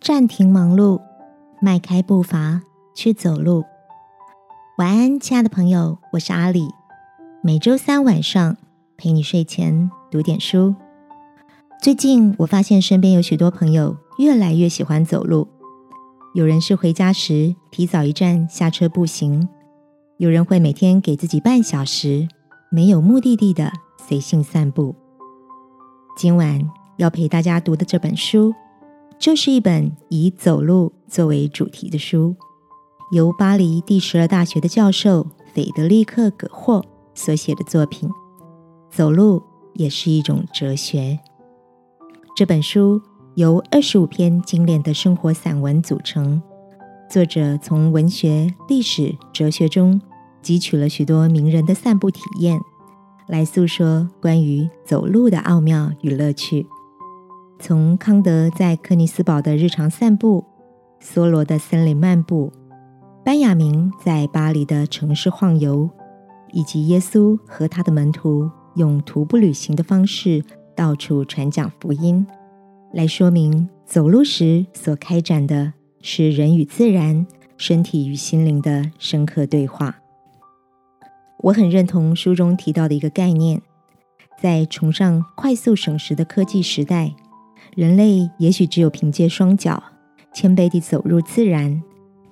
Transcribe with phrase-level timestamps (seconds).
[0.00, 0.98] 暂停忙碌，
[1.60, 2.62] 迈开步伐
[2.94, 3.62] 去走路。
[4.78, 6.70] 晚安，亲爱的朋友，我是阿里。
[7.42, 8.56] 每周三晚上
[8.96, 10.74] 陪你睡前读点书。
[11.82, 15.46] 最近我发现身边有许多朋友越来越喜欢走路，
[16.32, 19.46] 有人是回家时提早一站下车步行，
[20.16, 22.26] 有人会每天给自己半小时
[22.70, 23.70] 没有目的地的
[24.08, 24.96] 随性散步。
[26.16, 28.54] 今晚要陪大家读的这本书。
[29.20, 32.34] 这是一本以走路作为主题的书，
[33.12, 36.82] 由巴黎第十二大学的教授斐德利克·葛霍
[37.14, 38.08] 所写的作品。
[38.90, 39.42] 走路
[39.74, 41.18] 也是一种哲学。
[42.34, 42.98] 这本书
[43.34, 46.40] 由二十五篇精炼的生活散文组成，
[47.10, 50.00] 作者从文学、历史、哲学中
[50.42, 52.58] 汲取了许多名人的散步体验，
[53.28, 56.66] 来诉说关于走路的奥妙与乐趣。
[57.62, 60.42] 从康德在克尼斯堡的日常散步，
[60.98, 62.50] 梭罗的森林漫步，
[63.22, 65.88] 班雅明在巴黎的城市晃游，
[66.52, 70.42] 以及耶稣和他的门徒用徒步旅行的方式
[70.74, 72.26] 到处传讲福音，
[72.94, 77.26] 来说明走路时所开展的是人与自然、
[77.58, 79.96] 身体与心灵的深刻对话。
[81.42, 83.60] 我很认同书中提到的一个概念，
[84.40, 87.14] 在崇尚快速省时的科技时代。
[87.74, 89.82] 人类也许只有凭借双脚，
[90.32, 91.82] 谦卑地走入自然，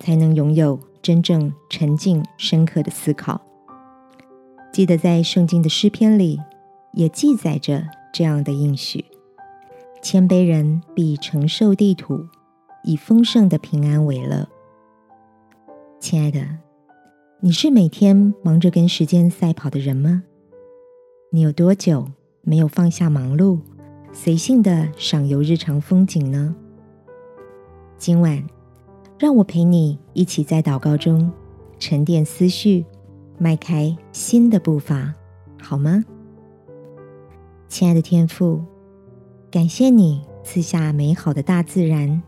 [0.00, 3.40] 才能拥有真正沉静深刻的思考。
[4.72, 6.40] 记得在圣经的诗篇里，
[6.92, 9.04] 也记载着这样的应许：
[10.02, 12.26] 谦卑人必承受地土，
[12.82, 14.48] 以丰盛的平安为乐。
[16.00, 16.44] 亲爱的，
[17.40, 20.24] 你是每天忙着跟时间赛跑的人吗？
[21.30, 22.10] 你有多久
[22.42, 23.60] 没有放下忙碌？
[24.12, 26.54] 随性的赏游日常风景呢？
[27.98, 28.42] 今晚，
[29.18, 31.30] 让我陪你一起在祷告中
[31.78, 32.84] 沉淀思绪，
[33.38, 35.14] 迈开新的步伐，
[35.60, 36.04] 好吗？
[37.68, 38.62] 亲爱的天父，
[39.50, 42.22] 感谢你赐下美好的大自然，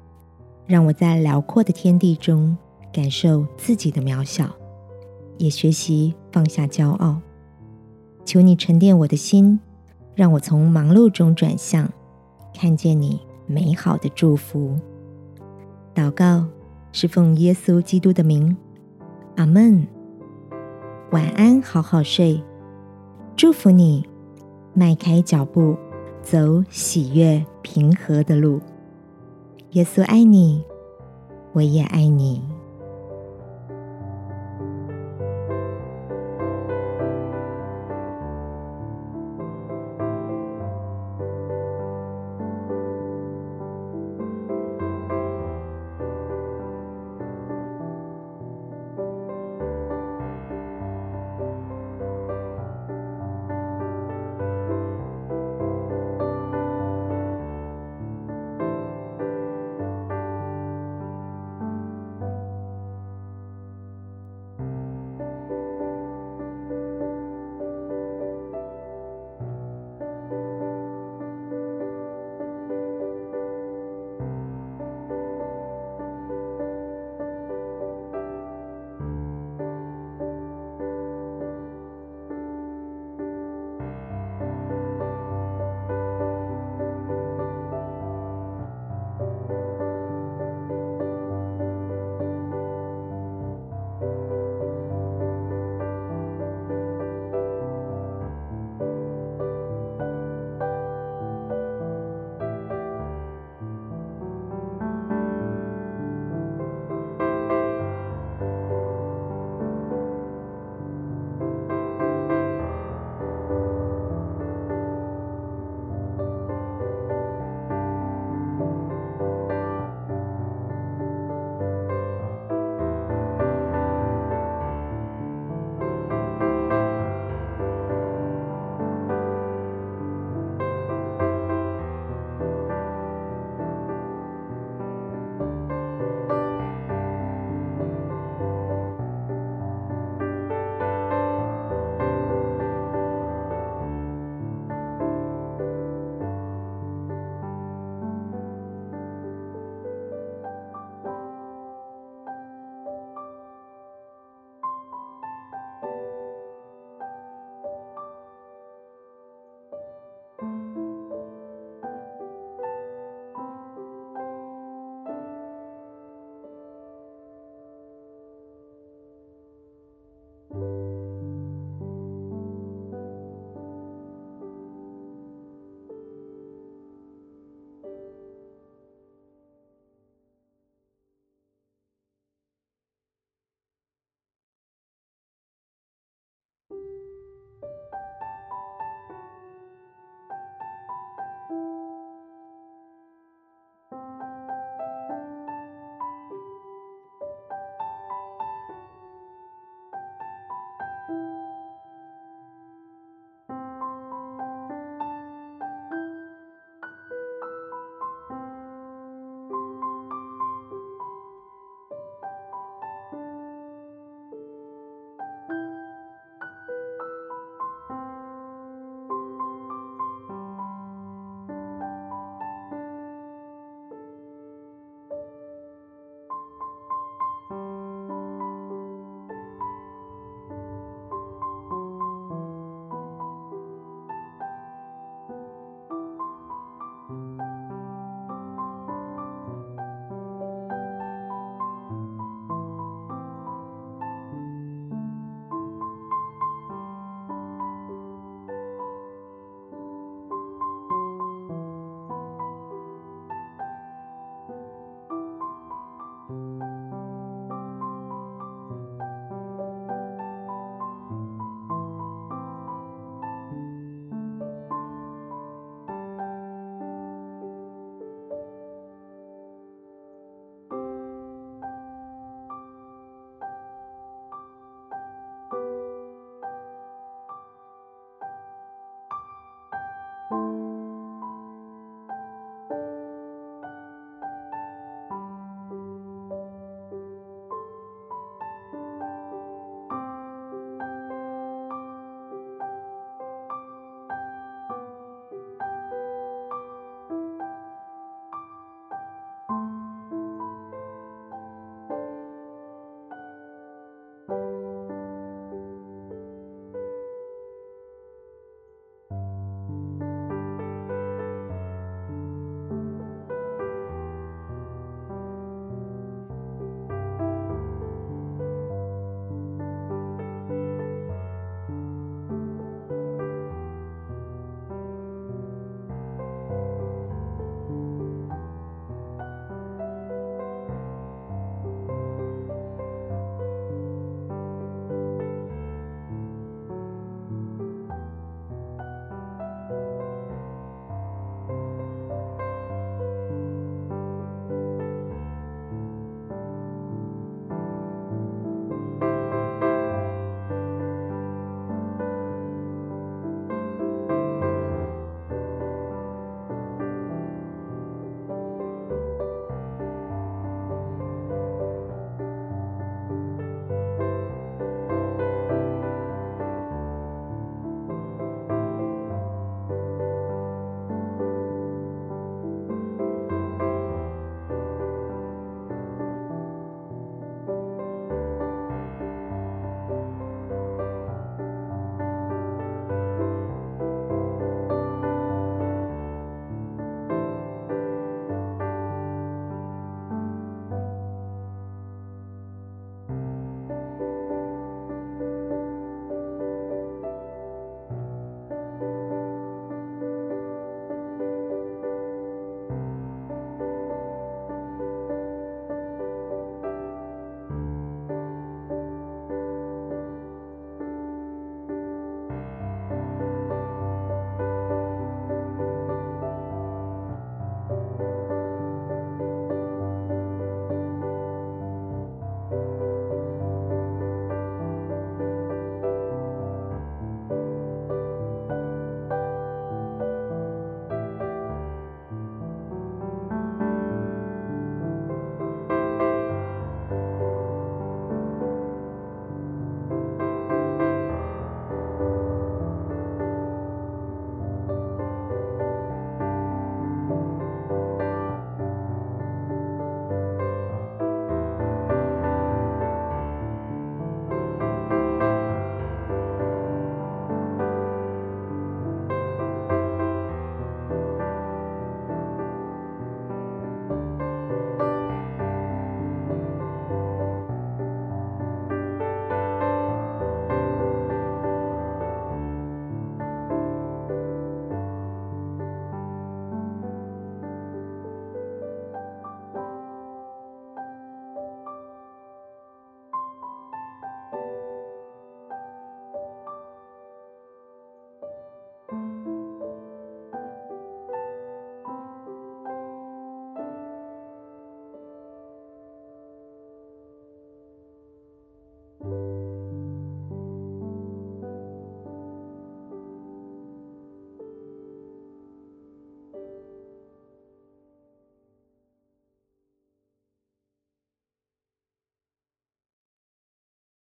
[0.66, 2.56] 让我在辽阔的天地中
[2.92, 4.54] 感受自己的渺小，
[5.38, 7.20] 也学习放下骄傲。
[8.24, 9.58] 求你沉淀我的心。
[10.20, 11.90] 让我从忙碌中转向，
[12.54, 14.78] 看见你美好的祝福。
[15.94, 16.44] 祷告
[16.92, 18.54] 是奉耶稣基督的名，
[19.36, 19.86] 阿门。
[21.10, 22.44] 晚安，好好睡。
[23.34, 24.06] 祝福你，
[24.74, 25.74] 迈开脚步，
[26.22, 28.60] 走喜悦平和的路。
[29.70, 30.62] 耶稣爱你，
[31.54, 32.42] 我也爱你。